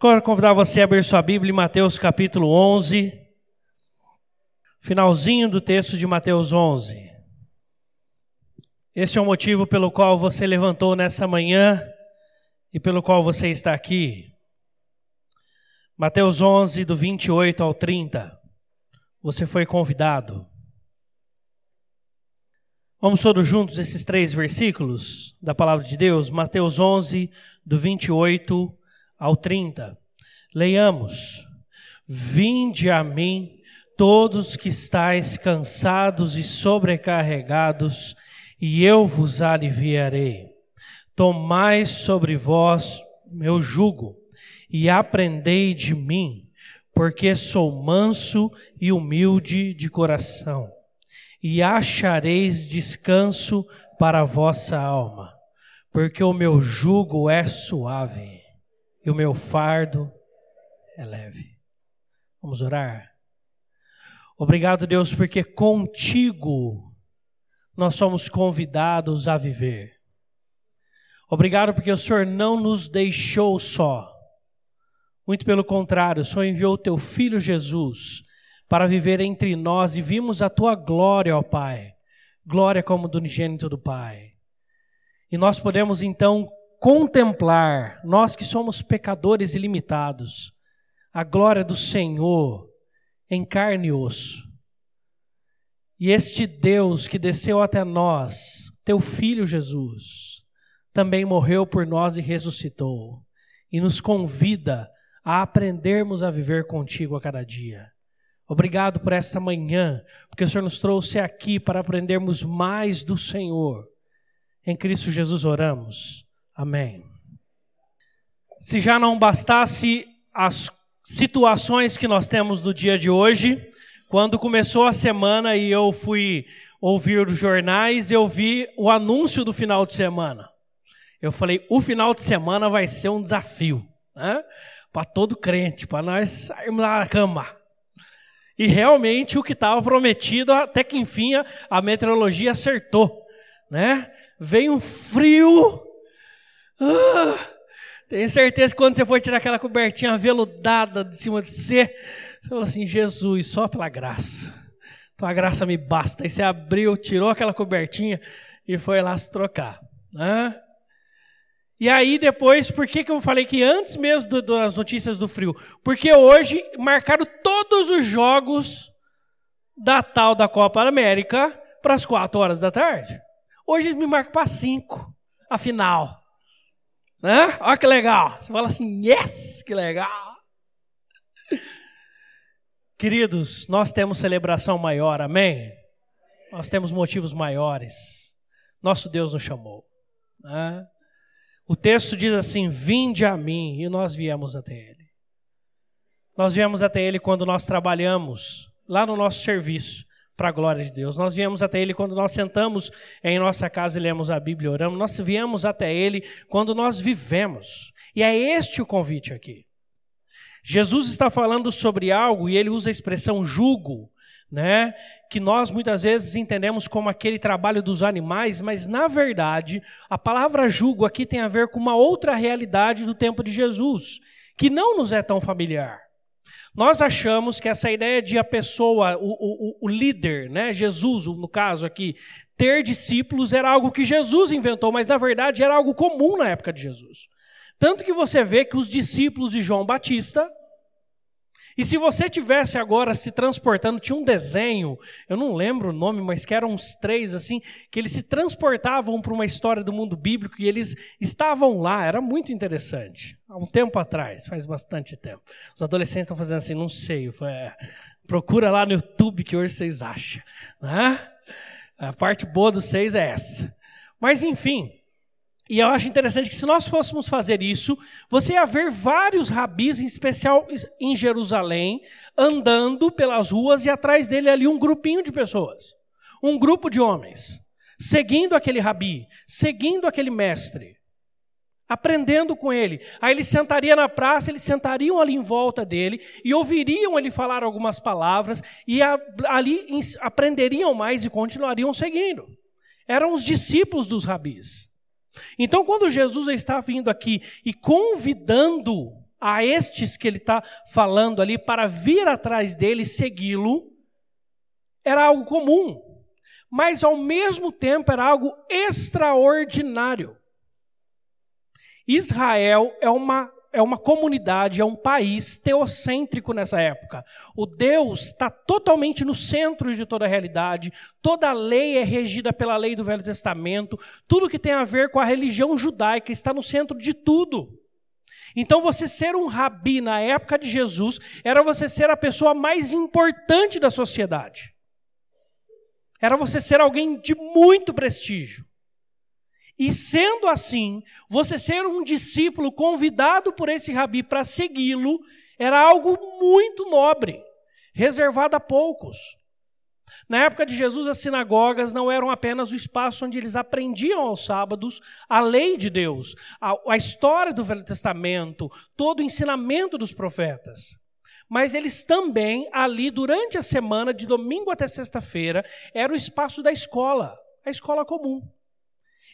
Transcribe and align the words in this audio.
Quero 0.00 0.20
convidar 0.22 0.52
você 0.52 0.80
a 0.80 0.84
abrir 0.84 1.04
sua 1.04 1.22
Bíblia 1.22 1.50
em 1.50 1.54
Mateus 1.54 1.98
capítulo 1.98 2.48
11, 2.48 3.12
finalzinho 4.80 5.48
do 5.48 5.60
texto 5.60 5.96
de 5.96 6.04
Mateus 6.04 6.52
11. 6.52 7.12
Esse 8.94 9.18
é 9.18 9.20
o 9.20 9.24
motivo 9.24 9.66
pelo 9.66 9.92
qual 9.92 10.18
você 10.18 10.46
levantou 10.46 10.96
nessa 10.96 11.28
manhã 11.28 11.80
e 12.72 12.80
pelo 12.80 13.02
qual 13.02 13.22
você 13.22 13.48
está 13.48 13.72
aqui. 13.72 14.32
Mateus 15.96 16.42
11, 16.42 16.84
do 16.84 16.96
28 16.96 17.62
ao 17.62 17.72
30. 17.72 18.36
Você 19.22 19.46
foi 19.46 19.64
convidado. 19.64 20.44
Vamos 23.00 23.22
todos 23.22 23.46
juntos 23.46 23.78
esses 23.78 24.04
três 24.04 24.34
versículos 24.34 25.36
da 25.40 25.54
palavra 25.54 25.86
de 25.86 25.96
Deus? 25.96 26.30
Mateus 26.30 26.80
11, 26.80 27.30
do 27.64 27.78
28 27.78 28.54
ao 28.54 28.83
30. 29.32 29.96
Leiamos: 30.54 31.46
Vinde 32.06 32.90
a 32.90 33.02
mim, 33.02 33.58
todos 33.96 34.56
que 34.56 34.68
estáis 34.68 35.38
cansados 35.38 36.36
e 36.36 36.42
sobrecarregados, 36.42 38.14
e 38.60 38.84
eu 38.84 39.06
vos 39.06 39.40
aliviarei. 39.40 40.48
Tomai 41.16 41.86
sobre 41.86 42.36
vós 42.36 43.02
meu 43.30 43.60
jugo 43.60 44.16
e 44.68 44.90
aprendei 44.90 45.72
de 45.72 45.94
mim, 45.94 46.46
porque 46.92 47.34
sou 47.34 47.72
manso 47.82 48.50
e 48.80 48.92
humilde 48.92 49.72
de 49.72 49.88
coração, 49.88 50.68
e 51.42 51.62
achareis 51.62 52.68
descanso 52.68 53.64
para 53.98 54.20
a 54.20 54.24
vossa 54.24 54.78
alma, 54.78 55.32
porque 55.92 56.22
o 56.22 56.32
meu 56.32 56.60
jugo 56.60 57.30
é 57.30 57.44
suave 57.44 58.43
e 59.04 59.10
o 59.10 59.14
meu 59.14 59.34
fardo 59.34 60.10
é 60.96 61.04
leve. 61.04 61.58
Vamos 62.40 62.62
orar? 62.62 63.10
Obrigado, 64.36 64.86
Deus, 64.86 65.14
porque 65.14 65.44
contigo 65.44 66.92
nós 67.76 67.94
somos 67.94 68.28
convidados 68.28 69.28
a 69.28 69.36
viver. 69.36 69.92
Obrigado 71.28 71.74
porque 71.74 71.90
o 71.90 71.96
Senhor 71.96 72.26
não 72.26 72.60
nos 72.60 72.88
deixou 72.88 73.58
só. 73.58 74.10
Muito 75.26 75.44
pelo 75.44 75.64
contrário, 75.64 76.22
o 76.22 76.24
Senhor 76.24 76.44
enviou 76.44 76.74
o 76.74 76.78
teu 76.78 76.98
filho 76.98 77.40
Jesus 77.40 78.22
para 78.68 78.86
viver 78.86 79.20
entre 79.20 79.56
nós 79.56 79.96
e 79.96 80.02
vimos 80.02 80.42
a 80.42 80.50
tua 80.50 80.74
glória, 80.74 81.36
ó 81.36 81.42
Pai. 81.42 81.92
Glória 82.46 82.82
como 82.82 83.08
do 83.08 83.18
unigênito 83.18 83.68
do 83.68 83.78
Pai. 83.78 84.32
E 85.30 85.38
nós 85.38 85.58
podemos 85.58 86.02
então 86.02 86.48
contemplar, 86.84 87.98
nós 88.04 88.36
que 88.36 88.44
somos 88.44 88.82
pecadores 88.82 89.54
ilimitados, 89.54 90.52
a 91.14 91.24
glória 91.24 91.64
do 91.64 91.74
Senhor 91.74 92.68
em 93.30 93.42
carne 93.42 93.88
e 93.88 93.92
osso. 93.92 94.46
E 95.98 96.10
este 96.10 96.46
Deus 96.46 97.08
que 97.08 97.18
desceu 97.18 97.62
até 97.62 97.82
nós, 97.84 98.70
teu 98.84 99.00
filho 99.00 99.46
Jesus, 99.46 100.44
também 100.92 101.24
morreu 101.24 101.66
por 101.66 101.86
nós 101.86 102.18
e 102.18 102.20
ressuscitou, 102.20 103.24
e 103.72 103.80
nos 103.80 103.98
convida 103.98 104.86
a 105.24 105.40
aprendermos 105.40 106.22
a 106.22 106.30
viver 106.30 106.66
contigo 106.66 107.16
a 107.16 107.20
cada 107.22 107.42
dia. 107.42 107.90
Obrigado 108.46 109.00
por 109.00 109.14
esta 109.14 109.40
manhã, 109.40 110.04
porque 110.28 110.44
o 110.44 110.48
Senhor 110.50 110.62
nos 110.62 110.78
trouxe 110.78 111.18
aqui 111.18 111.58
para 111.58 111.80
aprendermos 111.80 112.42
mais 112.42 113.02
do 113.02 113.16
Senhor. 113.16 113.88
Em 114.66 114.76
Cristo 114.76 115.10
Jesus 115.10 115.46
oramos. 115.46 116.24
Amém. 116.54 117.04
Se 118.60 118.80
já 118.80 118.98
não 118.98 119.18
bastasse 119.18 120.06
as 120.32 120.70
situações 121.04 121.96
que 121.96 122.08
nós 122.08 122.28
temos 122.28 122.62
no 122.62 122.72
dia 122.72 122.98
de 122.98 123.10
hoje, 123.10 123.68
quando 124.08 124.38
começou 124.38 124.86
a 124.86 124.92
semana 124.92 125.56
e 125.56 125.70
eu 125.70 125.92
fui 125.92 126.46
ouvir 126.80 127.26
os 127.26 127.38
jornais, 127.38 128.10
eu 128.10 128.26
vi 128.26 128.68
o 128.76 128.90
anúncio 128.90 129.44
do 129.44 129.52
final 129.52 129.84
de 129.84 129.94
semana. 129.94 130.48
Eu 131.20 131.32
falei, 131.32 131.66
o 131.68 131.80
final 131.80 132.14
de 132.14 132.22
semana 132.22 132.68
vai 132.68 132.86
ser 132.86 133.08
um 133.08 133.22
desafio. 133.22 133.86
Né? 134.14 134.42
para 134.94 135.04
todo 135.04 135.36
crente, 135.36 135.88
para 135.88 136.04
nós 136.04 136.30
sairmos 136.30 136.80
da 136.80 137.04
cama. 137.08 137.44
E 138.56 138.68
realmente 138.68 139.36
o 139.36 139.42
que 139.42 139.52
estava 139.52 139.82
prometido, 139.82 140.52
até 140.52 140.84
que 140.84 140.96
enfim 140.96 141.32
a, 141.68 141.82
meteorologia 141.82 142.52
acertou, 142.52 143.20
né? 143.68 144.08
Veio 144.38 144.74
um 144.74 144.78
frio. 144.78 145.82
Uh, 146.80 147.38
tenho 148.08 148.28
certeza 148.28 148.74
que 148.74 148.78
quando 148.78 148.96
você 148.96 149.04
for 149.04 149.20
tirar 149.20 149.38
aquela 149.38 149.58
cobertinha 149.58 150.16
veludada 150.16 151.04
de 151.04 151.16
cima 151.16 151.42
de 151.42 151.50
você, 151.50 151.86
você 152.40 152.48
falou 152.48 152.64
assim: 152.64 152.86
Jesus, 152.86 153.46
só 153.46 153.68
pela 153.68 153.88
graça. 153.88 154.52
Tua 155.16 155.32
graça 155.32 155.64
me 155.64 155.76
basta. 155.76 156.24
Aí 156.24 156.30
você 156.30 156.42
abriu, 156.42 156.96
tirou 156.96 157.30
aquela 157.30 157.54
cobertinha 157.54 158.20
e 158.66 158.76
foi 158.76 159.00
lá 159.00 159.16
se 159.16 159.30
trocar. 159.30 159.80
Né? 160.12 160.60
E 161.78 161.88
aí 161.88 162.18
depois, 162.18 162.70
por 162.70 162.86
que, 162.86 163.04
que 163.04 163.10
eu 163.10 163.20
falei 163.20 163.44
que 163.44 163.62
antes 163.62 163.96
mesmo 163.96 164.28
do, 164.28 164.42
das 164.42 164.76
notícias 164.76 165.18
do 165.18 165.28
frio? 165.28 165.54
Porque 165.82 166.12
hoje 166.12 166.62
marcaram 166.78 167.26
todos 167.42 167.90
os 167.90 168.04
jogos 168.04 168.90
da 169.76 170.02
tal 170.02 170.34
da 170.34 170.48
Copa 170.48 170.82
América 170.82 171.50
para 171.82 171.94
as 171.94 172.06
4 172.06 172.40
horas 172.40 172.60
da 172.60 172.70
tarde. 172.70 173.20
Hoje 173.66 173.88
eles 173.88 173.98
me 173.98 174.06
marcam 174.06 174.32
para 174.32 174.46
5, 174.46 175.14
a 175.50 175.58
final. 175.58 176.23
Né? 177.24 177.56
Olha 177.58 177.78
que 177.78 177.86
legal. 177.86 178.38
Você 178.38 178.52
fala 178.52 178.66
assim, 178.66 179.00
yes, 179.02 179.62
que 179.62 179.74
legal. 179.74 180.36
Queridos, 182.98 183.66
nós 183.66 183.90
temos 183.90 184.18
celebração 184.18 184.76
maior, 184.76 185.22
amém? 185.22 185.72
Nós 186.52 186.68
temos 186.68 186.92
motivos 186.92 187.32
maiores. 187.32 188.36
Nosso 188.82 189.08
Deus 189.08 189.32
nos 189.32 189.42
chamou. 189.42 189.86
Né? 190.38 190.86
O 191.66 191.74
texto 191.74 192.14
diz 192.14 192.34
assim: 192.34 192.68
Vinde 192.68 193.24
a 193.24 193.38
mim, 193.38 193.80
e 193.80 193.88
nós 193.88 194.14
viemos 194.14 194.54
até 194.54 194.74
Ele. 194.74 195.08
Nós 196.36 196.52
viemos 196.54 196.82
até 196.82 197.00
Ele 197.00 197.18
quando 197.18 197.46
nós 197.46 197.64
trabalhamos 197.64 198.70
lá 198.86 199.06
no 199.06 199.16
nosso 199.16 199.42
serviço, 199.42 200.04
para 200.36 200.48
a 200.48 200.52
glória 200.52 200.84
de 200.84 200.92
Deus. 200.92 201.16
Nós 201.16 201.34
viemos 201.34 201.62
até 201.62 201.80
Ele 201.80 201.94
quando 201.94 202.14
nós 202.14 202.32
sentamos 202.32 202.90
em 203.22 203.38
nossa 203.38 203.70
casa 203.70 203.98
e 203.98 204.02
lemos 204.02 204.30
a 204.30 204.38
Bíblia 204.38 204.70
oramos. 204.70 204.98
Nós 204.98 205.18
viemos 205.18 205.64
até 205.64 205.92
Ele 205.94 206.22
quando 206.48 206.74
nós 206.74 207.00
vivemos. 207.00 207.92
E 208.14 208.22
é 208.22 208.36
este 208.36 208.82
o 208.82 208.86
convite 208.86 209.32
aqui. 209.32 209.64
Jesus 210.62 211.08
está 211.08 211.28
falando 211.28 211.70
sobre 211.70 212.10
algo 212.10 212.48
e 212.48 212.56
ele 212.56 212.70
usa 212.70 212.88
a 212.88 212.92
expressão 212.92 213.44
jugo 213.44 214.10
né? 214.54 214.94
Que 215.28 215.40
nós 215.40 215.68
muitas 215.68 216.04
vezes 216.04 216.36
entendemos 216.36 216.86
como 216.86 217.08
aquele 217.08 217.40
trabalho 217.40 217.82
dos 217.82 218.04
animais, 218.04 218.60
mas 218.60 218.86
na 218.86 219.08
verdade, 219.08 219.82
a 220.08 220.16
palavra 220.16 220.68
jugo 220.68 221.04
aqui 221.04 221.26
tem 221.26 221.40
a 221.40 221.48
ver 221.48 221.68
com 221.68 221.80
uma 221.80 221.96
outra 221.96 222.36
realidade 222.36 223.04
do 223.04 223.16
tempo 223.16 223.42
de 223.42 223.50
Jesus, 223.50 224.20
que 224.56 224.70
não 224.70 224.96
nos 224.96 225.12
é 225.12 225.22
tão 225.22 225.40
familiar. 225.40 225.98
Nós 226.74 227.00
achamos 227.00 227.60
que 227.60 227.68
essa 227.68 227.90
ideia 227.90 228.20
de 228.20 228.36
a 228.36 228.44
pessoa, 228.44 229.16
o, 229.16 229.30
o, 229.30 229.76
o 229.82 229.88
líder, 229.88 230.50
né, 230.50 230.72
Jesus, 230.72 231.26
no 231.26 231.48
caso 231.48 231.86
aqui, 231.86 232.16
ter 232.56 232.82
discípulos 232.82 233.52
era 233.52 233.70
algo 233.70 233.90
que 233.90 234.04
Jesus 234.04 234.52
inventou, 234.52 234.92
mas 234.92 235.06
na 235.06 235.16
verdade 235.16 235.62
era 235.62 235.74
algo 235.74 235.94
comum 235.94 236.36
na 236.36 236.48
época 236.48 236.72
de 236.72 236.82
Jesus. 236.82 237.28
Tanto 237.78 238.04
que 238.04 238.12
você 238.12 238.44
vê 238.44 238.64
que 238.64 238.76
os 238.76 238.88
discípulos 238.88 239.52
de 239.52 239.62
João 239.62 239.84
Batista 239.84 240.50
e 241.76 241.84
se 241.84 241.96
você 241.96 242.28
tivesse 242.28 242.78
agora 242.78 243.14
se 243.14 243.32
transportando, 243.32 243.98
tinha 243.98 244.16
um 244.16 244.24
desenho, 244.24 244.98
eu 245.28 245.36
não 245.36 245.54
lembro 245.54 245.90
o 245.90 245.92
nome, 245.92 246.20
mas 246.20 246.44
que 246.44 246.54
eram 246.54 246.70
uns 246.70 246.94
três 246.96 247.34
assim, 247.34 247.60
que 247.90 247.98
eles 247.98 248.12
se 248.12 248.22
transportavam 248.22 249.20
para 249.20 249.32
uma 249.32 249.44
história 249.44 249.82
do 249.82 249.92
mundo 249.92 250.16
bíblico 250.16 250.54
e 250.58 250.68
eles 250.68 250.94
estavam 251.20 251.80
lá, 251.80 252.04
era 252.04 252.20
muito 252.20 252.52
interessante. 252.52 253.38
Há 253.48 253.56
um 253.56 253.66
tempo 253.66 253.98
atrás, 253.98 254.46
faz 254.46 254.66
bastante 254.66 255.16
tempo. 255.16 255.42
Os 255.74 255.82
adolescentes 255.82 256.22
estão 256.22 256.36
fazendo 256.36 256.58
assim, 256.58 256.74
não 256.74 256.88
sei, 256.88 257.30
foi, 257.30 257.50
é, 257.50 257.74
procura 258.26 258.70
lá 258.70 258.86
no 258.86 258.92
YouTube 258.92 259.44
que 259.44 259.56
hoje 259.56 259.74
vocês 259.74 260.02
acham. 260.02 260.42
Né? 260.80 261.18
A 261.98 262.12
parte 262.12 262.46
boa 262.46 262.72
dos 262.72 262.84
seis 262.84 263.14
é 263.14 263.30
essa. 263.30 263.74
Mas 264.20 264.42
enfim, 264.42 264.92
e 265.68 265.78
eu 265.78 265.86
acho 265.88 266.06
interessante 266.06 266.50
que 266.50 266.54
se 266.54 266.66
nós 266.66 266.86
fôssemos 266.86 267.26
fazer 267.26 267.62
isso, 267.62 267.96
você 268.28 268.52
ia 268.52 268.66
ver 268.66 268.90
vários 268.90 269.48
rabis, 269.48 269.98
em 269.98 270.04
especial 270.04 270.66
em 271.00 271.16
Jerusalém, 271.16 272.02
andando 272.36 273.10
pelas 273.10 273.50
ruas 273.50 273.84
e 273.86 273.90
atrás 273.90 274.28
dele 274.28 274.50
ali 274.50 274.68
um 274.68 274.78
grupinho 274.78 275.22
de 275.22 275.32
pessoas. 275.32 275.94
Um 276.42 276.58
grupo 276.58 276.90
de 276.90 277.00
homens, 277.00 277.58
seguindo 277.98 278.54
aquele 278.54 278.78
rabi, 278.78 279.26
seguindo 279.46 280.06
aquele 280.06 280.30
mestre, 280.30 280.98
aprendendo 281.88 282.54
com 282.54 282.70
ele. 282.70 283.00
Aí 283.18 283.32
ele 283.32 283.42
sentaria 283.42 283.96
na 283.96 284.06
praça, 284.06 284.50
eles 284.50 284.62
sentariam 284.62 285.18
ali 285.18 285.34
em 285.34 285.42
volta 285.42 285.82
dele 285.82 286.20
e 286.44 286.52
ouviriam 286.52 287.18
ele 287.18 287.30
falar 287.30 287.62
algumas 287.62 287.98
palavras 287.98 288.62
e 288.86 289.00
ali 289.46 289.86
aprenderiam 290.20 290.92
mais 290.92 291.24
e 291.24 291.30
continuariam 291.30 291.90
seguindo. 291.94 292.46
Eram 293.08 293.32
os 293.32 293.42
discípulos 293.42 294.08
dos 294.08 294.24
rabis. 294.24 294.92
Então, 295.58 295.84
quando 295.84 296.10
Jesus 296.10 296.48
está 296.48 296.80
vindo 296.80 297.08
aqui 297.08 297.42
e 297.64 297.72
convidando 297.72 299.12
a 299.40 299.64
estes 299.64 300.16
que 300.16 300.26
ele 300.26 300.38
está 300.38 300.62
falando 300.86 301.42
ali 301.42 301.58
para 301.58 301.86
vir 301.86 302.26
atrás 302.26 302.74
dele 302.74 303.04
segui-lo, 303.04 303.92
era 305.04 305.24
algo 305.24 305.44
comum, 305.44 306.00
mas 306.70 307.04
ao 307.04 307.16
mesmo 307.16 307.70
tempo 307.70 308.10
era 308.10 308.24
algo 308.24 308.56
extraordinário. 308.70 310.36
Israel 312.06 312.96
é 313.00 313.08
uma 313.08 313.53
é 313.74 313.82
uma 313.82 313.98
comunidade, 313.98 314.80
é 314.80 314.84
um 314.84 314.94
país 314.94 315.58
teocêntrico 315.58 316.54
nessa 316.54 316.80
época. 316.80 317.24
O 317.56 317.66
Deus 317.66 318.26
está 318.26 318.48
totalmente 318.48 319.24
no 319.24 319.34
centro 319.34 319.92
de 319.92 320.06
toda 320.06 320.24
a 320.24 320.28
realidade, 320.28 320.92
toda 321.20 321.50
a 321.50 321.52
lei 321.52 321.98
é 321.98 322.04
regida 322.04 322.52
pela 322.52 322.76
lei 322.76 322.94
do 322.94 323.02
Velho 323.02 323.22
Testamento, 323.22 323.98
tudo 324.28 324.48
que 324.48 324.60
tem 324.60 324.72
a 324.72 324.84
ver 324.84 325.10
com 325.10 325.18
a 325.18 325.24
religião 325.24 325.76
judaica 325.76 326.30
está 326.30 326.54
no 326.54 326.62
centro 326.62 326.96
de 326.96 327.12
tudo. 327.12 327.68
Então, 328.54 328.80
você 328.80 329.08
ser 329.08 329.34
um 329.34 329.46
rabi 329.46 330.00
na 330.00 330.20
época 330.20 330.56
de 330.56 330.68
Jesus 330.68 331.18
era 331.42 331.60
você 331.60 331.88
ser 331.88 332.08
a 332.08 332.16
pessoa 332.16 332.54
mais 332.54 332.92
importante 332.92 333.80
da 333.80 333.90
sociedade. 333.90 334.72
Era 336.20 336.36
você 336.36 336.60
ser 336.60 336.80
alguém 336.80 337.20
de 337.20 337.34
muito 337.34 337.92
prestígio. 337.92 338.64
E 339.78 339.92
sendo 339.92 340.48
assim, 340.48 341.02
você 341.28 341.58
ser 341.58 341.84
um 341.84 342.04
discípulo 342.04 342.70
convidado 342.70 343.52
por 343.52 343.68
esse 343.68 343.92
rabi 343.92 344.22
para 344.22 344.44
segui-lo 344.44 345.20
era 345.58 345.80
algo 345.80 346.18
muito 346.38 346.88
nobre, 346.88 347.42
reservado 347.92 348.56
a 348.56 348.60
poucos. 348.60 349.16
Na 350.28 350.44
época 350.44 350.64
de 350.64 350.76
Jesus, 350.76 351.06
as 351.06 351.18
sinagogas 351.18 351.92
não 351.92 352.10
eram 352.10 352.30
apenas 352.30 352.72
o 352.72 352.76
espaço 352.76 353.26
onde 353.26 353.38
eles 353.38 353.56
aprendiam 353.56 354.20
aos 354.20 354.44
sábados 354.44 355.00
a 355.28 355.40
lei 355.40 355.76
de 355.76 355.90
Deus, 355.90 356.34
a, 356.60 356.74
a 356.88 356.96
história 356.96 357.52
do 357.52 357.64
Velho 357.64 357.84
Testamento, 357.84 358.70
todo 358.96 359.20
o 359.20 359.22
ensinamento 359.22 359.98
dos 359.98 360.12
profetas. 360.12 360.96
Mas 361.48 361.74
eles 361.74 362.04
também, 362.04 362.68
ali, 362.72 363.10
durante 363.10 363.58
a 363.58 363.62
semana, 363.62 364.14
de 364.14 364.26
domingo 364.26 364.70
até 364.70 364.86
sexta-feira, 364.86 365.64
era 365.92 366.12
o 366.12 366.16
espaço 366.16 366.62
da 366.62 366.72
escola, 366.72 367.36
a 367.64 367.70
escola 367.70 368.04
comum. 368.04 368.40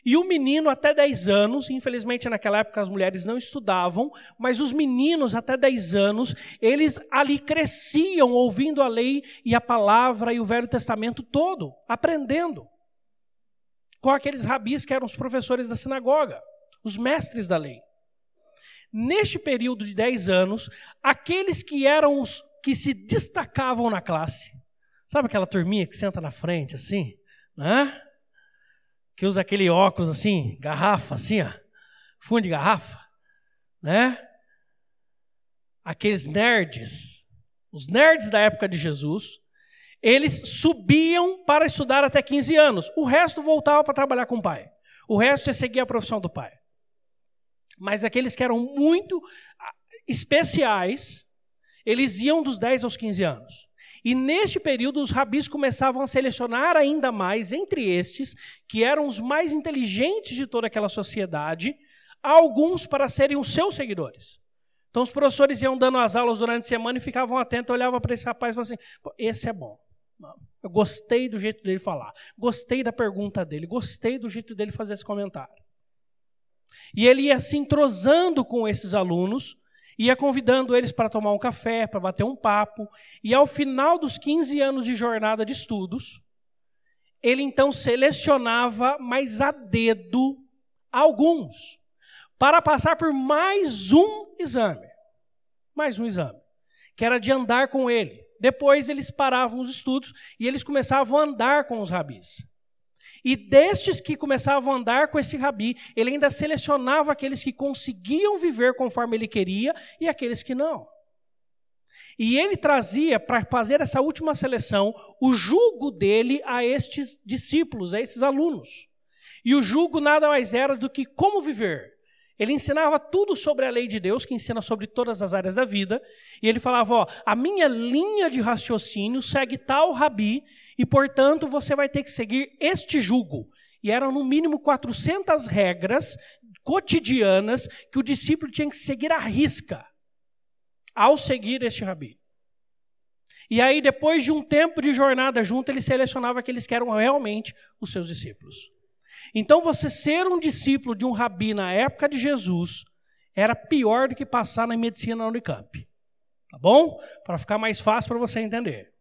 E 0.05 0.17
o 0.17 0.25
menino 0.25 0.71
até 0.71 0.95
10 0.95 1.29
anos, 1.29 1.71
infelizmente 1.71 2.29
naquela 2.29 2.59
época 2.59 2.81
as 2.81 2.89
mulheres 2.89 3.25
não 3.25 3.37
estudavam, 3.37 4.11
mas 4.39 4.61
os 4.61 4.73
meninos 4.73 5.35
até 5.35 5.57
10 5.57 5.95
anos, 5.95 6.35
eles 6.61 6.99
ali 7.11 7.39
cresciam 7.39 8.31
ouvindo 8.31 8.83
a 8.83 8.89
lei 8.89 9.23
e 9.45 9.55
a 9.55 9.61
palavra 9.61 10.33
e 10.33 10.41
o 10.41 10.45
Velho 10.45 10.69
Testamento 10.69 11.23
todo, 11.23 11.75
aprendendo. 11.89 12.67
Com 14.01 14.11
aqueles 14.11 14.45
rabis 14.45 14.87
que 14.87 14.95
eram 14.95 15.05
os 15.05 15.17
professores 15.17 15.69
da 15.69 15.77
sinagoga, 15.77 16.41
os 16.83 16.97
mestres 16.97 17.47
da 17.47 17.59
lei. 17.59 17.79
Neste 18.93 19.39
período 19.39 19.85
de 19.85 19.95
10 19.95 20.29
anos, 20.29 20.69
aqueles 21.03 21.63
que 21.63 21.87
eram 21.87 22.21
os 22.21 22.43
que 22.63 22.75
se 22.75 22.93
destacavam 22.93 23.89
na 23.91 24.01
classe, 24.01 24.51
sabe 25.07 25.27
aquela 25.27 25.47
turminha 25.47 25.87
que 25.87 25.97
senta 25.97 26.21
na 26.21 26.31
frente 26.31 26.75
assim, 26.75 27.15
né? 27.57 28.03
Que 29.21 29.27
usa 29.27 29.43
aquele 29.43 29.69
óculos 29.69 30.09
assim, 30.09 30.57
garrafa, 30.59 31.15
assim, 31.15 31.43
ó, 31.43 31.53
fundo 32.19 32.41
de 32.41 32.49
garrafa, 32.49 32.99
né? 33.83 34.19
Aqueles 35.85 36.25
nerds, 36.25 37.27
os 37.71 37.87
nerds 37.87 38.31
da 38.31 38.41
época 38.41 38.67
de 38.67 38.79
Jesus, 38.79 39.25
eles 40.01 40.41
subiam 40.59 41.45
para 41.45 41.67
estudar 41.67 42.03
até 42.03 42.23
15 42.23 42.57
anos. 42.57 42.91
O 42.97 43.05
resto 43.05 43.43
voltava 43.43 43.85
para 43.85 43.93
trabalhar 43.93 44.25
com 44.25 44.39
o 44.39 44.43
pai. 44.43 44.71
O 45.07 45.19
resto 45.19 45.51
é 45.51 45.53
seguir 45.53 45.81
a 45.81 45.87
profissão 45.87 46.19
do 46.19 46.31
pai. 46.31 46.55
Mas 47.79 48.05
aqueles 48.05 48.35
que 48.35 48.43
eram 48.43 48.59
muito 48.59 49.21
ah, 49.61 49.75
especiais, 50.09 51.27
eles 51.85 52.19
iam 52.21 52.43
dos 52.43 52.59
10 52.59 52.85
aos 52.85 52.97
15 52.97 53.23
anos. 53.23 53.69
E 54.05 54.15
neste 54.15 54.59
período, 54.59 55.01
os 55.01 55.11
rabis 55.11 55.49
começavam 55.49 56.03
a 56.03 56.07
selecionar 56.07 56.77
ainda 56.77 57.13
mais 57.13 57.53
entre 57.53 57.89
estes, 57.89 58.35
que 58.69 58.83
eram 58.83 59.07
os 59.07 59.21
mais 59.21 59.53
inteligentes 59.53 60.35
de 60.35 60.47
toda 60.47 60.67
aquela 60.67 60.89
sociedade, 60.89 61.77
alguns 62.23 62.87
para 62.87 63.09
serem 63.09 63.37
os 63.37 63.53
seus 63.53 63.75
seguidores. 63.75 64.41
Então, 64.91 65.03
os 65.03 65.11
professores 65.11 65.63
iam 65.63 65.79
dando 65.79 65.99
as 65.99 66.17
aulas 66.17 66.41
durante 66.41 66.65
a 66.65 66.69
semana 66.69 66.99
e 66.99 67.01
ficavam 67.01 67.39
atentos, 67.39 67.73
olhavam 67.73 68.01
para 68.01 68.15
esse 68.15 68.25
rapaz 68.25 68.55
e 68.55 68.57
falavam 68.57 68.75
assim: 68.75 69.13
esse 69.17 69.49
é 69.49 69.53
bom. 69.53 69.79
Eu 70.63 70.69
gostei 70.69 71.29
do 71.29 71.39
jeito 71.39 71.63
dele 71.63 71.79
falar, 71.79 72.13
gostei 72.37 72.83
da 72.83 72.93
pergunta 72.93 73.45
dele, 73.45 73.67
gostei 73.67 74.19
do 74.19 74.29
jeito 74.29 74.55
dele 74.55 74.71
fazer 74.71 74.95
esse 74.95 75.05
comentário. 75.05 75.55
E 76.95 77.07
ele 77.07 77.23
ia 77.23 77.41
se 77.41 77.57
entrosando 77.57 78.45
com 78.45 78.69
esses 78.69 78.95
alunos 78.95 79.57
ia 80.07 80.17
convidando 80.17 80.75
eles 80.75 80.93
para 80.93 81.11
tomar 81.11 81.31
um 81.31 81.39
café, 81.39 81.87
para 81.87 82.01
bater 82.01 82.25
um 82.25 82.35
papo, 82.35 82.89
e 83.23 83.35
ao 83.35 83.47
final 83.47 83.99
dos 83.99 84.17
15 84.17 84.59
anos 84.59 84.87
de 84.87 84.95
jornada 84.97 85.45
de 85.45 85.53
estudos, 85.53 86.23
ele 87.23 87.43
então 87.43 87.71
selecionava 87.71 88.97
mais 88.99 89.43
a 89.43 89.51
dedo 89.51 90.39
alguns 90.91 91.79
para 92.39 92.63
passar 92.63 92.97
por 92.97 93.13
mais 93.13 93.93
um 93.93 94.35
exame. 94.39 94.89
Mais 95.75 95.99
um 95.99 96.07
exame, 96.07 96.41
que 96.97 97.05
era 97.05 97.21
de 97.21 97.31
andar 97.31 97.69
com 97.69 97.91
ele. 97.91 98.25
Depois 98.41 98.89
eles 98.89 99.11
paravam 99.11 99.61
os 99.61 99.69
estudos 99.69 100.15
e 100.39 100.49
eles 100.49 100.65
começavam 100.65 101.19
a 101.19 101.25
andar 101.25 101.67
com 101.67 101.79
os 101.79 101.91
rabis. 101.91 102.43
E 103.25 103.37
destes 103.37 104.01
que 104.01 104.17
começavam 104.17 104.73
a 104.73 104.77
andar 104.77 105.09
com 105.09 105.19
esse 105.19 105.37
rabi, 105.37 105.77
ele 105.95 106.11
ainda 106.11 106.31
selecionava 106.31 107.13
aqueles 107.13 107.43
que 107.43 107.53
conseguiam 107.53 108.39
viver 108.39 108.75
conforme 108.75 109.17
ele 109.17 109.29
queria 109.29 109.75
e 110.01 110.09
aqueles 110.09 110.43
que 110.43 110.55
não. 110.55 110.87
E 112.19 112.39
ele 112.39 112.57
trazia, 112.57 113.19
para 113.19 113.45
fazer 113.45 113.81
essa 113.81 114.01
última 114.01 114.35
seleção, 114.35 114.95
o 115.21 115.33
jugo 115.33 115.91
dele 115.91 116.41
a 116.45 116.65
estes 116.65 117.21
discípulos, 117.25 117.95
a 117.95 118.01
esses 118.01 118.23
alunos. 118.23 118.89
E 119.45 119.55
o 119.55 119.63
jugo 119.63 120.01
nada 120.01 120.29
mais 120.29 120.53
era 120.55 120.77
do 120.77 120.91
que 120.91 121.05
como 121.05 121.41
viver. 121.41 122.00
Ele 122.41 122.55
ensinava 122.55 122.99
tudo 122.99 123.37
sobre 123.37 123.67
a 123.67 123.71
lei 123.71 123.87
de 123.87 124.01
Deus, 124.01 124.25
que 124.25 124.33
ensina 124.33 124.63
sobre 124.63 124.87
todas 124.87 125.21
as 125.21 125.35
áreas 125.35 125.57
da 125.57 125.65
vida, 125.67 126.01
e 126.43 126.49
ele 126.49 126.59
falava: 126.59 126.95
Ó, 126.95 127.07
a 127.27 127.37
minha 127.37 127.69
linha 127.69 128.31
de 128.31 128.41
raciocínio 128.41 129.21
segue 129.21 129.59
tal 129.59 129.93
rabi, 129.93 130.43
e 130.79 130.87
portanto 130.87 131.47
você 131.47 131.77
vai 131.77 131.87
ter 131.87 132.03
que 132.03 132.11
seguir 132.11 132.57
este 132.59 132.99
jugo. 132.99 133.47
E 133.83 133.91
eram 133.91 134.11
no 134.11 134.25
mínimo 134.25 134.59
400 134.59 135.47
regras 135.47 136.17
cotidianas 136.63 137.69
que 137.93 137.99
o 137.99 138.03
discípulo 138.03 138.51
tinha 138.51 138.71
que 138.71 138.77
seguir 138.77 139.13
à 139.13 139.19
risca 139.19 139.87
ao 140.95 141.19
seguir 141.19 141.63
este 141.63 141.85
rabi. 141.85 142.19
E 143.51 143.61
aí, 143.61 143.83
depois 143.83 144.25
de 144.25 144.33
um 144.33 144.43
tempo 144.43 144.81
de 144.81 144.95
jornada 144.95 145.45
junto, 145.45 145.71
ele 145.71 145.83
selecionava 145.83 146.41
aqueles 146.41 146.67
que 146.67 146.75
eram 146.75 146.91
realmente 146.91 147.55
os 147.81 147.93
seus 147.93 148.09
discípulos. 148.09 148.71
Então, 149.35 149.63
você 149.63 149.89
ser 149.89 150.27
um 150.27 150.39
discípulo 150.39 150.95
de 150.95 151.05
um 151.05 151.13
rabi 151.13 151.55
na 151.55 151.73
época 151.73 152.09
de 152.09 152.19
Jesus 152.19 152.85
era 153.35 153.55
pior 153.55 154.09
do 154.09 154.15
que 154.15 154.27
passar 154.27 154.67
na 154.67 154.77
medicina 154.77 155.17
na 155.17 155.29
Unicamp. 155.29 155.89
Tá 156.51 156.59
bom? 156.59 157.01
Para 157.25 157.39
ficar 157.39 157.59
mais 157.59 157.81
fácil 157.81 158.09
para 158.09 158.19
você 158.19 158.41
entender. 158.41 158.93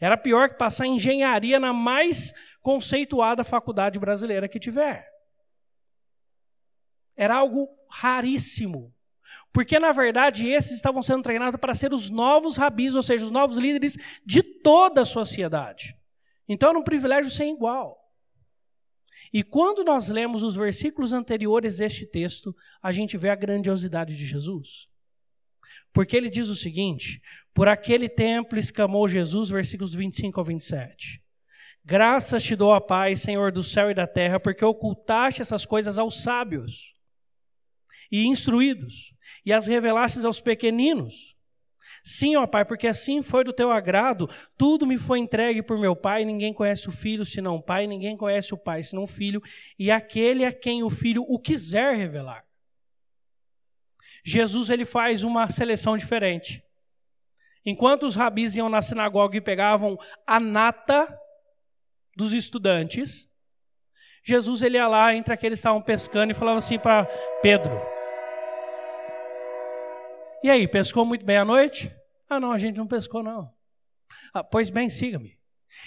Era 0.00 0.16
pior 0.16 0.48
que 0.48 0.56
passar 0.56 0.86
engenharia 0.86 1.58
na 1.58 1.72
mais 1.72 2.32
conceituada 2.62 3.42
faculdade 3.42 3.98
brasileira 3.98 4.48
que 4.48 4.60
tiver. 4.60 5.06
Era 7.16 7.36
algo 7.36 7.68
raríssimo. 7.90 8.94
Porque, 9.52 9.78
na 9.78 9.92
verdade, 9.92 10.46
esses 10.46 10.72
estavam 10.72 11.02
sendo 11.02 11.22
treinados 11.22 11.58
para 11.58 11.74
ser 11.74 11.92
os 11.92 12.10
novos 12.10 12.56
rabis, 12.56 12.94
ou 12.94 13.02
seja, 13.02 13.24
os 13.24 13.30
novos 13.30 13.58
líderes 13.58 13.96
de 14.24 14.42
toda 14.42 15.02
a 15.02 15.06
sociedade. 15.06 15.96
Então, 16.48 16.70
era 16.70 16.78
um 16.78 16.84
privilégio 16.84 17.30
sem 17.30 17.54
igual. 17.54 17.97
E 19.32 19.42
quando 19.42 19.84
nós 19.84 20.08
lemos 20.08 20.42
os 20.42 20.54
versículos 20.54 21.12
anteriores 21.12 21.78
deste 21.78 22.06
texto, 22.06 22.54
a 22.82 22.92
gente 22.92 23.16
vê 23.16 23.28
a 23.30 23.34
grandiosidade 23.34 24.16
de 24.16 24.26
Jesus. 24.26 24.88
Porque 25.92 26.16
ele 26.16 26.30
diz 26.30 26.48
o 26.48 26.56
seguinte: 26.56 27.20
Por 27.52 27.68
aquele 27.68 28.08
tempo 28.08 28.56
exclamou 28.56 29.08
Jesus, 29.08 29.48
versículos 29.48 29.94
25 29.94 30.38
ao 30.38 30.44
27. 30.44 31.22
Graças 31.84 32.44
te 32.44 32.54
dou 32.54 32.74
a 32.74 32.80
paz, 32.80 33.22
Senhor 33.22 33.50
do 33.50 33.62
céu 33.62 33.90
e 33.90 33.94
da 33.94 34.06
terra, 34.06 34.38
porque 34.38 34.64
ocultaste 34.64 35.40
essas 35.40 35.64
coisas 35.64 35.98
aos 35.98 36.22
sábios 36.22 36.94
e 38.12 38.26
instruídos, 38.26 39.14
e 39.44 39.52
as 39.52 39.66
revelastes 39.66 40.24
aos 40.24 40.40
pequeninos. 40.40 41.37
Sim, 42.02 42.36
ó 42.36 42.46
Pai, 42.46 42.64
porque 42.64 42.86
assim 42.86 43.22
foi 43.22 43.44
do 43.44 43.52
teu 43.52 43.70
agrado, 43.70 44.28
tudo 44.56 44.86
me 44.86 44.98
foi 44.98 45.18
entregue 45.18 45.62
por 45.62 45.78
meu 45.78 45.94
Pai, 45.94 46.24
ninguém 46.24 46.52
conhece 46.52 46.88
o 46.88 46.92
Filho 46.92 47.24
senão 47.24 47.56
o 47.56 47.62
Pai, 47.62 47.86
ninguém 47.86 48.16
conhece 48.16 48.54
o 48.54 48.58
Pai 48.58 48.82
senão 48.82 49.04
o 49.04 49.06
Filho, 49.06 49.42
e 49.78 49.90
aquele 49.90 50.44
a 50.44 50.52
quem 50.52 50.82
o 50.82 50.90
Filho 50.90 51.24
o 51.28 51.38
quiser 51.38 51.96
revelar. 51.96 52.44
Jesus 54.24 54.70
ele 54.70 54.84
faz 54.84 55.24
uma 55.24 55.50
seleção 55.50 55.96
diferente. 55.96 56.62
Enquanto 57.64 58.04
os 58.04 58.14
rabis 58.14 58.56
iam 58.56 58.68
na 58.68 58.80
sinagoga 58.80 59.36
e 59.36 59.40
pegavam 59.40 59.98
a 60.26 60.38
nata 60.40 61.08
dos 62.16 62.32
estudantes, 62.32 63.28
Jesus 64.24 64.62
ele 64.62 64.76
ia 64.76 64.88
lá 64.88 65.14
entre 65.14 65.32
aqueles 65.32 65.58
que 65.58 65.60
estavam 65.60 65.80
pescando 65.80 66.32
e 66.32 66.34
falava 66.34 66.58
assim 66.58 66.78
para 66.78 67.06
Pedro: 67.40 67.80
E 70.42 70.50
aí, 70.50 70.68
pescou 70.68 71.04
muito 71.04 71.24
bem 71.24 71.36
à 71.36 71.44
noite? 71.44 71.92
Ah, 72.28 72.38
não, 72.38 72.52
a 72.52 72.58
gente 72.58 72.76
não 72.76 72.86
pescou, 72.86 73.22
não. 73.22 73.50
Ah, 74.32 74.44
pois 74.44 74.70
bem, 74.70 74.88
siga-me. 74.88 75.38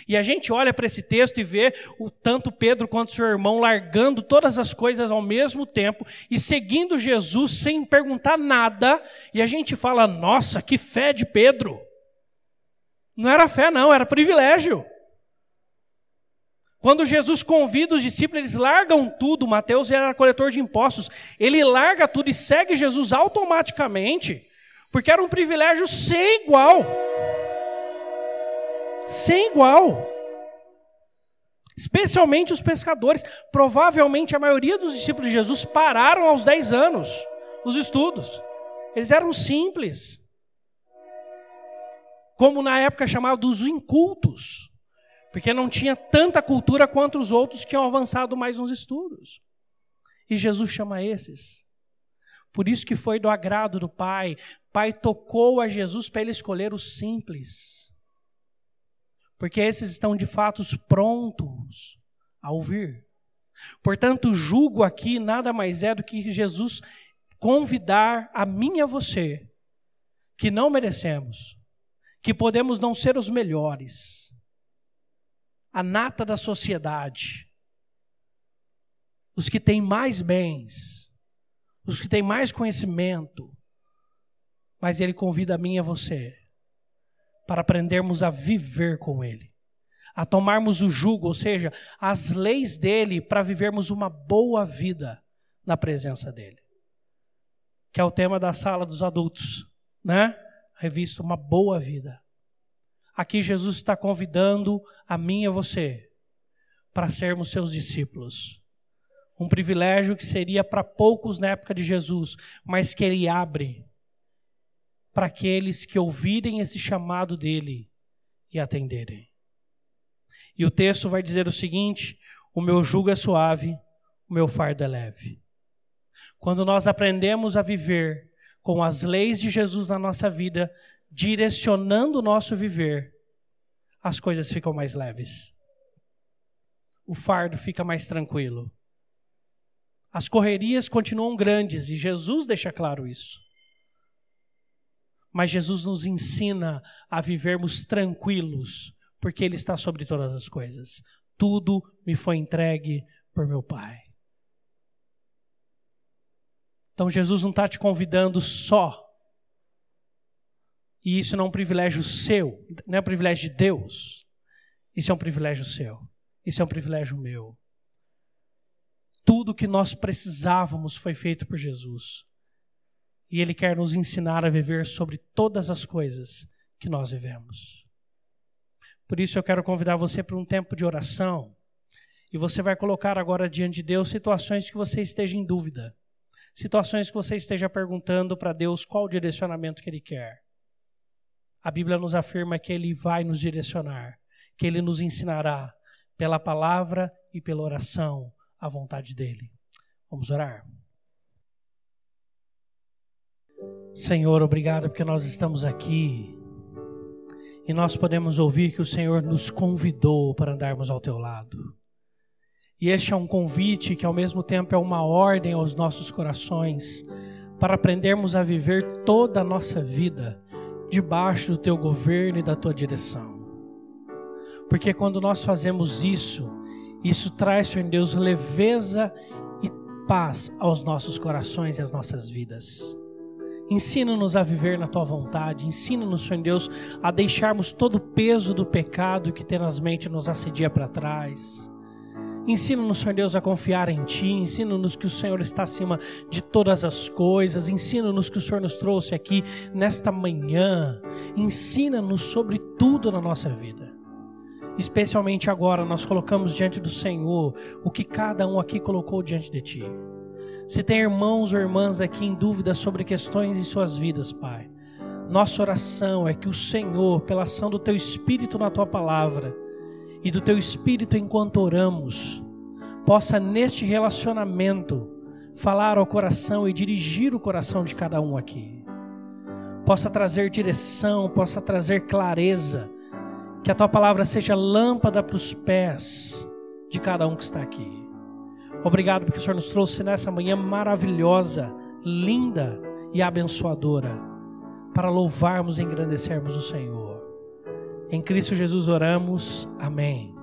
E 0.07 0.15
a 0.15 0.23
gente 0.23 0.51
olha 0.51 0.73
para 0.73 0.85
esse 0.85 1.01
texto 1.01 1.39
e 1.39 1.43
vê 1.43 1.73
o 1.99 2.09
tanto 2.09 2.51
Pedro 2.51 2.87
quanto 2.87 3.11
seu 3.11 3.25
irmão 3.25 3.59
largando 3.59 4.21
todas 4.21 4.57
as 4.57 4.73
coisas 4.73 5.11
ao 5.11 5.21
mesmo 5.21 5.65
tempo 5.65 6.05
e 6.29 6.39
seguindo 6.39 6.97
Jesus 6.97 7.51
sem 7.51 7.85
perguntar 7.85 8.37
nada, 8.37 9.01
e 9.33 9.41
a 9.41 9.45
gente 9.45 9.75
fala: 9.75 10.07
"Nossa, 10.07 10.61
que 10.61 10.77
fé 10.77 11.13
de 11.13 11.25
Pedro!" 11.25 11.79
Não 13.15 13.29
era 13.29 13.47
fé 13.47 13.69
não, 13.69 13.93
era 13.93 14.05
privilégio. 14.05 14.85
Quando 16.81 17.05
Jesus 17.05 17.43
convida 17.43 17.95
os 17.95 18.01
discípulos, 18.01 18.39
eles 18.39 18.55
largam 18.55 19.07
tudo. 19.07 19.47
Mateus 19.47 19.91
era 19.91 20.13
coletor 20.13 20.49
de 20.49 20.59
impostos. 20.59 21.09
Ele 21.39 21.63
larga 21.63 22.07
tudo 22.07 22.29
e 22.29 22.33
segue 22.33 22.75
Jesus 22.75 23.13
automaticamente, 23.13 24.45
porque 24.91 25.11
era 25.11 25.23
um 25.23 25.29
privilégio 25.29 25.87
sem 25.87 26.43
igual 26.43 26.83
sem 29.11 29.51
igual. 29.51 30.07
Especialmente 31.77 32.53
os 32.53 32.61
pescadores. 32.61 33.23
Provavelmente 33.51 34.35
a 34.35 34.39
maioria 34.39 34.77
dos 34.77 34.93
discípulos 34.93 35.27
de 35.27 35.33
Jesus 35.33 35.65
pararam 35.65 36.27
aos 36.27 36.43
10 36.43 36.73
anos 36.73 37.27
os 37.65 37.75
estudos. 37.75 38.41
Eles 38.95 39.11
eram 39.11 39.33
simples. 39.33 40.19
Como 42.37 42.61
na 42.61 42.79
época 42.79 43.07
chamava 43.07 43.37
dos 43.37 43.61
incultos. 43.61 44.70
Porque 45.31 45.53
não 45.53 45.69
tinha 45.69 45.95
tanta 45.95 46.41
cultura 46.41 46.87
quanto 46.87 47.19
os 47.19 47.31
outros 47.31 47.63
que 47.63 47.69
tinham 47.69 47.85
avançado 47.85 48.35
mais 48.35 48.57
nos 48.57 48.71
estudos. 48.71 49.41
E 50.29 50.37
Jesus 50.37 50.69
chama 50.69 51.03
esses. 51.03 51.65
Por 52.51 52.67
isso 52.67 52.85
que 52.85 52.95
foi 52.95 53.19
do 53.19 53.29
agrado 53.29 53.79
do 53.79 53.89
Pai. 53.89 54.35
Pai 54.71 54.91
tocou 54.91 55.61
a 55.61 55.67
Jesus 55.67 56.09
para 56.09 56.21
ele 56.21 56.31
escolher 56.31 56.73
os 56.73 56.97
simples 56.97 57.81
porque 59.41 59.59
esses 59.59 59.89
estão 59.89 60.15
de 60.15 60.27
fato 60.27 60.61
prontos 60.87 61.97
a 62.43 62.51
ouvir. 62.51 63.07
Portanto, 63.81 64.35
julgo 64.35 64.83
aqui 64.83 65.17
nada 65.17 65.51
mais 65.51 65.81
é 65.81 65.95
do 65.95 66.03
que 66.03 66.31
Jesus 66.31 66.79
convidar 67.39 68.29
a 68.35 68.45
mim 68.45 68.77
e 68.77 68.81
a 68.81 68.85
você, 68.85 69.49
que 70.37 70.51
não 70.51 70.69
merecemos, 70.69 71.57
que 72.21 72.35
podemos 72.35 72.77
não 72.77 72.93
ser 72.93 73.17
os 73.17 73.31
melhores, 73.31 74.20
a 75.71 75.81
nata 75.81 76.25
da 76.25 76.35
sociedade, 76.35 77.49
os 79.35 79.47
que 79.47 79.59
têm 79.59 79.81
mais 79.81 80.21
bens, 80.21 81.11
os 81.85 81.99
que 81.99 82.07
têm 82.07 82.21
mais 82.21 82.51
conhecimento, 82.51 83.55
mas 84.79 84.99
Ele 84.99 85.13
convida 85.13 85.55
a 85.55 85.57
mim 85.57 85.75
e 85.75 85.79
a 85.79 85.83
você 85.83 86.35
para 87.47 87.61
aprendermos 87.61 88.23
a 88.23 88.29
viver 88.29 88.97
com 88.97 89.23
Ele, 89.23 89.51
a 90.15 90.25
tomarmos 90.25 90.81
o 90.81 90.89
jugo, 90.89 91.27
ou 91.27 91.33
seja, 91.33 91.71
as 91.99 92.31
leis 92.31 92.77
dele, 92.77 93.21
para 93.21 93.41
vivermos 93.41 93.89
uma 93.89 94.09
boa 94.09 94.65
vida 94.65 95.21
na 95.65 95.75
presença 95.75 96.31
dele. 96.31 96.61
Que 97.91 97.99
é 97.99 98.03
o 98.03 98.11
tema 98.11 98.39
da 98.39 98.53
sala 98.53 98.85
dos 98.85 99.03
adultos, 99.03 99.65
né? 100.03 100.35
Revista 100.77 101.21
Uma 101.21 101.35
Boa 101.35 101.79
Vida. 101.79 102.20
Aqui 103.15 103.41
Jesus 103.41 103.75
está 103.77 103.95
convidando 103.95 104.81
a 105.07 105.17
mim 105.17 105.43
e 105.43 105.47
a 105.47 105.51
você 105.51 106.09
para 106.93 107.09
sermos 107.09 107.51
seus 107.51 107.71
discípulos. 107.71 108.61
Um 109.39 109.47
privilégio 109.47 110.15
que 110.15 110.25
seria 110.25 110.63
para 110.63 110.83
poucos 110.83 111.39
na 111.39 111.49
época 111.49 111.73
de 111.73 111.83
Jesus, 111.83 112.35
mas 112.63 112.93
que 112.93 113.03
ele 113.03 113.27
abre 113.27 113.85
para 115.13 115.25
aqueles 115.25 115.85
que 115.85 115.99
ouvirem 115.99 116.59
esse 116.59 116.79
chamado 116.79 117.35
dele 117.35 117.89
e 118.51 118.59
atenderem. 118.59 119.29
E 120.57 120.65
o 120.65 120.71
texto 120.71 121.09
vai 121.09 121.23
dizer 121.23 121.47
o 121.47 121.51
seguinte: 121.51 122.19
o 122.53 122.61
meu 122.61 122.83
jugo 122.83 123.09
é 123.09 123.15
suave, 123.15 123.77
o 124.29 124.33
meu 124.33 124.47
fardo 124.47 124.83
é 124.83 124.87
leve. 124.87 125.41
Quando 126.37 126.65
nós 126.65 126.87
aprendemos 126.87 127.57
a 127.57 127.61
viver 127.61 128.29
com 128.61 128.83
as 128.83 129.03
leis 129.03 129.39
de 129.39 129.49
Jesus 129.49 129.87
na 129.87 129.97
nossa 129.97 130.29
vida, 130.29 130.71
direcionando 131.11 132.19
o 132.19 132.21
nosso 132.21 132.55
viver, 132.55 133.11
as 134.01 134.19
coisas 134.19 134.51
ficam 134.51 134.73
mais 134.73 134.95
leves. 134.95 135.53
O 137.05 137.13
fardo 137.13 137.57
fica 137.57 137.83
mais 137.83 138.07
tranquilo. 138.07 138.71
As 140.11 140.27
correrias 140.27 140.89
continuam 140.89 141.35
grandes 141.35 141.89
e 141.89 141.95
Jesus 141.95 142.45
deixa 142.45 142.71
claro 142.71 143.07
isso. 143.07 143.39
Mas 145.31 145.49
Jesus 145.49 145.85
nos 145.85 146.05
ensina 146.05 146.81
a 147.09 147.21
vivermos 147.21 147.85
tranquilos, 147.85 148.93
porque 149.19 149.45
Ele 149.45 149.55
está 149.55 149.77
sobre 149.77 150.05
todas 150.05 150.33
as 150.33 150.49
coisas. 150.49 151.01
Tudo 151.37 151.81
me 152.05 152.15
foi 152.15 152.37
entregue 152.37 153.03
por 153.33 153.47
meu 153.47 153.63
Pai. 153.63 153.97
Então 156.93 157.09
Jesus 157.09 157.43
não 157.43 157.49
está 157.49 157.67
te 157.67 157.79
convidando 157.79 158.41
só. 158.41 159.10
E 161.03 161.17
isso 161.17 161.35
não 161.35 161.45
é 161.45 161.47
um 161.47 161.51
privilégio 161.51 162.03
seu, 162.03 162.65
não 162.85 162.97
é 162.97 163.01
um 163.01 163.03
privilégio 163.03 163.49
de 163.49 163.55
Deus. 163.55 164.25
Isso 164.95 165.11
é 165.11 165.15
um 165.15 165.17
privilégio 165.17 165.65
seu. 165.65 165.99
Isso 166.45 166.61
é 166.61 166.65
um 166.65 166.67
privilégio 166.67 167.17
meu. 167.17 167.57
Tudo 169.23 169.55
que 169.55 169.67
nós 169.67 169.93
precisávamos 169.93 170.95
foi 170.95 171.13
feito 171.13 171.45
por 171.45 171.57
Jesus. 171.57 172.23
E 173.29 173.39
Ele 173.39 173.53
quer 173.53 173.77
nos 173.77 173.93
ensinar 173.93 174.45
a 174.45 174.49
viver 174.49 174.85
sobre 174.85 175.17
todas 175.33 175.69
as 175.69 175.85
coisas 175.85 176.47
que 176.79 176.89
nós 176.89 177.11
vivemos. 177.11 177.85
Por 179.07 179.19
isso 179.19 179.37
eu 179.37 179.43
quero 179.43 179.63
convidar 179.63 179.95
você 179.95 180.21
para 180.21 180.37
um 180.37 180.45
tempo 180.45 180.75
de 180.75 180.85
oração. 180.85 181.55
E 182.31 182.37
você 182.37 182.61
vai 182.61 182.75
colocar 182.75 183.17
agora 183.17 183.49
diante 183.49 183.75
de 183.75 183.83
Deus 183.83 184.09
situações 184.09 184.69
que 184.69 184.77
você 184.77 185.01
esteja 185.01 185.35
em 185.35 185.45
dúvida. 185.45 185.95
Situações 186.53 187.09
que 187.09 187.15
você 187.15 187.35
esteja 187.35 187.69
perguntando 187.69 188.37
para 188.37 188.53
Deus 188.53 188.85
qual 188.85 189.05
o 189.05 189.09
direcionamento 189.09 189.81
que 189.81 189.89
Ele 189.89 190.01
quer. 190.01 190.41
A 191.63 191.69
Bíblia 191.69 191.97
nos 191.97 192.15
afirma 192.15 192.57
que 192.57 192.73
Ele 192.73 192.93
vai 192.93 193.23
nos 193.23 193.39
direcionar, 193.39 194.17
que 194.57 194.65
Ele 194.65 194.81
nos 194.81 194.99
ensinará 194.99 195.71
pela 196.17 196.39
palavra 196.39 197.11
e 197.33 197.39
pela 197.39 197.61
oração 197.61 198.31
a 198.59 198.67
vontade 198.67 199.13
dEle. 199.13 199.51
Vamos 200.09 200.29
orar? 200.31 200.65
Senhor, 203.93 204.41
obrigado 204.41 204.89
porque 204.89 205.03
nós 205.03 205.23
estamos 205.25 205.63
aqui 205.63 206.35
e 207.67 207.73
nós 207.73 207.95
podemos 207.95 208.39
ouvir 208.39 208.71
que 208.71 208.81
o 208.81 208.85
Senhor 208.85 209.21
nos 209.21 209.51
convidou 209.51 210.33
para 210.33 210.53
andarmos 210.53 210.89
ao 210.89 210.99
teu 210.99 211.17
lado. 211.17 211.75
E 212.79 212.89
este 212.89 213.13
é 213.13 213.15
um 213.15 213.27
convite 213.27 213.95
que 213.95 214.05
ao 214.05 214.13
mesmo 214.13 214.41
tempo 214.41 214.73
é 214.73 214.77
uma 214.77 215.03
ordem 215.03 215.53
aos 215.53 215.75
nossos 215.75 216.09
corações 216.09 217.05
para 217.59 217.75
aprendermos 217.75 218.35
a 218.35 218.41
viver 218.41 219.03
toda 219.03 219.41
a 219.41 219.43
nossa 219.43 219.83
vida 219.83 220.41
debaixo 220.91 221.53
do 221.53 221.57
teu 221.57 221.77
governo 221.77 222.39
e 222.39 222.43
da 222.43 222.55
tua 222.55 222.73
direção. 222.73 223.39
Porque 224.69 224.93
quando 224.93 225.21
nós 225.21 225.43
fazemos 225.43 226.03
isso, 226.03 226.47
isso 227.01 227.31
traz, 227.31 227.69
Senhor 227.69 227.89
Deus, 227.89 228.13
leveza 228.13 229.11
e 229.63 229.71
paz 230.05 230.53
aos 230.59 230.83
nossos 230.83 231.17
corações 231.17 231.79
e 231.79 231.81
às 231.81 231.91
nossas 231.91 232.29
vidas. 232.29 232.81
Ensina-nos 233.69 234.35
a 234.35 234.43
viver 234.43 234.77
na 234.77 234.87
tua 234.87 235.05
vontade. 235.05 235.65
Ensina-nos, 235.65 236.25
Senhor 236.25 236.43
Deus, 236.43 236.69
a 237.01 237.09
deixarmos 237.09 237.71
todo 237.71 237.95
o 237.95 237.99
peso 238.01 238.53
do 238.53 238.65
pecado 238.65 239.31
que 239.31 239.45
tenazmente 239.45 240.09
nos 240.09 240.27
assedia 240.27 240.69
para 240.69 240.89
trás. 240.89 241.70
Ensina-nos, 242.47 242.99
Senhor 242.99 243.13
Deus, 243.13 243.35
a 243.35 243.41
confiar 243.41 243.87
em 243.89 244.03
Ti. 244.03 244.27
Ensina-nos 244.27 244.95
que 244.95 245.05
o 245.05 245.09
Senhor 245.09 245.39
está 245.41 245.63
acima 245.63 245.99
de 246.29 246.41
todas 246.41 246.83
as 246.83 247.07
coisas. 247.07 247.69
Ensina-nos 247.69 248.29
que 248.29 248.37
o 248.37 248.41
Senhor 248.41 248.59
nos 248.59 248.75
trouxe 248.75 249.13
aqui 249.13 249.43
nesta 249.73 250.11
manhã. 250.11 250.99
Ensina-nos 251.35 252.23
sobre 252.23 252.57
tudo 252.79 253.11
na 253.11 253.21
nossa 253.21 253.49
vida. 253.49 253.93
Especialmente 254.77 255.49
agora, 255.49 255.85
nós 255.85 256.05
colocamos 256.05 256.55
diante 256.55 256.79
do 256.79 256.89
Senhor 256.89 257.53
o 257.83 257.91
que 257.91 258.03
cada 258.03 258.47
um 258.47 258.59
aqui 258.59 258.79
colocou 258.79 259.21
diante 259.21 259.51
de 259.51 259.61
Ti. 259.61 259.83
Se 260.67 260.81
tem 260.81 260.99
irmãos 260.99 261.53
ou 261.53 261.59
irmãs 261.59 262.01
aqui 262.01 262.25
em 262.25 262.33
dúvida 262.33 262.73
sobre 262.73 263.03
questões 263.03 263.57
em 263.57 263.63
suas 263.63 263.95
vidas, 263.95 264.31
Pai, 264.31 264.69
nossa 265.29 265.61
oração 265.61 266.27
é 266.27 266.33
que 266.33 266.49
o 266.49 266.53
Senhor, 266.53 267.21
pela 267.21 267.43
ação 267.43 267.69
do 267.69 267.77
Teu 267.77 267.95
Espírito 267.95 268.57
na 268.57 268.71
Tua 268.71 268.85
palavra 268.85 269.60
e 270.23 270.31
do 270.31 270.41
Teu 270.41 270.57
Espírito 270.57 271.17
enquanto 271.17 271.57
oramos, 271.57 272.43
possa 273.05 273.39
neste 273.39 273.85
relacionamento 273.85 275.09
falar 275.55 275.97
ao 275.97 276.05
coração 276.05 276.67
e 276.67 276.73
dirigir 276.73 277.35
o 277.35 277.39
coração 277.39 277.83
de 277.83 277.95
cada 277.95 278.21
um 278.21 278.37
aqui. 278.37 278.83
Possa 279.85 280.09
trazer 280.09 280.49
direção, 280.49 281.29
possa 281.29 281.59
trazer 281.59 282.01
clareza, 282.01 282.89
que 283.63 283.71
a 283.71 283.75
Tua 283.75 283.89
palavra 283.89 284.25
seja 284.25 284.55
lâmpada 284.55 285.21
para 285.21 285.35
os 285.35 285.53
pés 285.53 286.47
de 286.89 286.99
cada 286.99 287.27
um 287.27 287.35
que 287.35 287.43
está 287.43 287.61
aqui. 287.61 288.07
Obrigado 288.83 289.25
porque 289.25 289.39
o 289.39 289.41
Senhor 289.41 289.55
nos 289.55 289.69
trouxe 289.69 290.03
nessa 290.03 290.31
manhã 290.31 290.55
maravilhosa, 290.55 291.73
linda 292.03 292.79
e 293.13 293.21
abençoadora. 293.21 294.31
para 294.93 295.09
louvarmos 295.09 295.79
e 295.79 295.83
engrandecermos 295.83 296.55
o 296.55 296.61
Senhor. 296.61 297.10
Em 298.11 298.21
Cristo 298.21 298.55
Jesus 298.55 298.89
oramos. 298.89 299.69
Amém. 299.79 300.40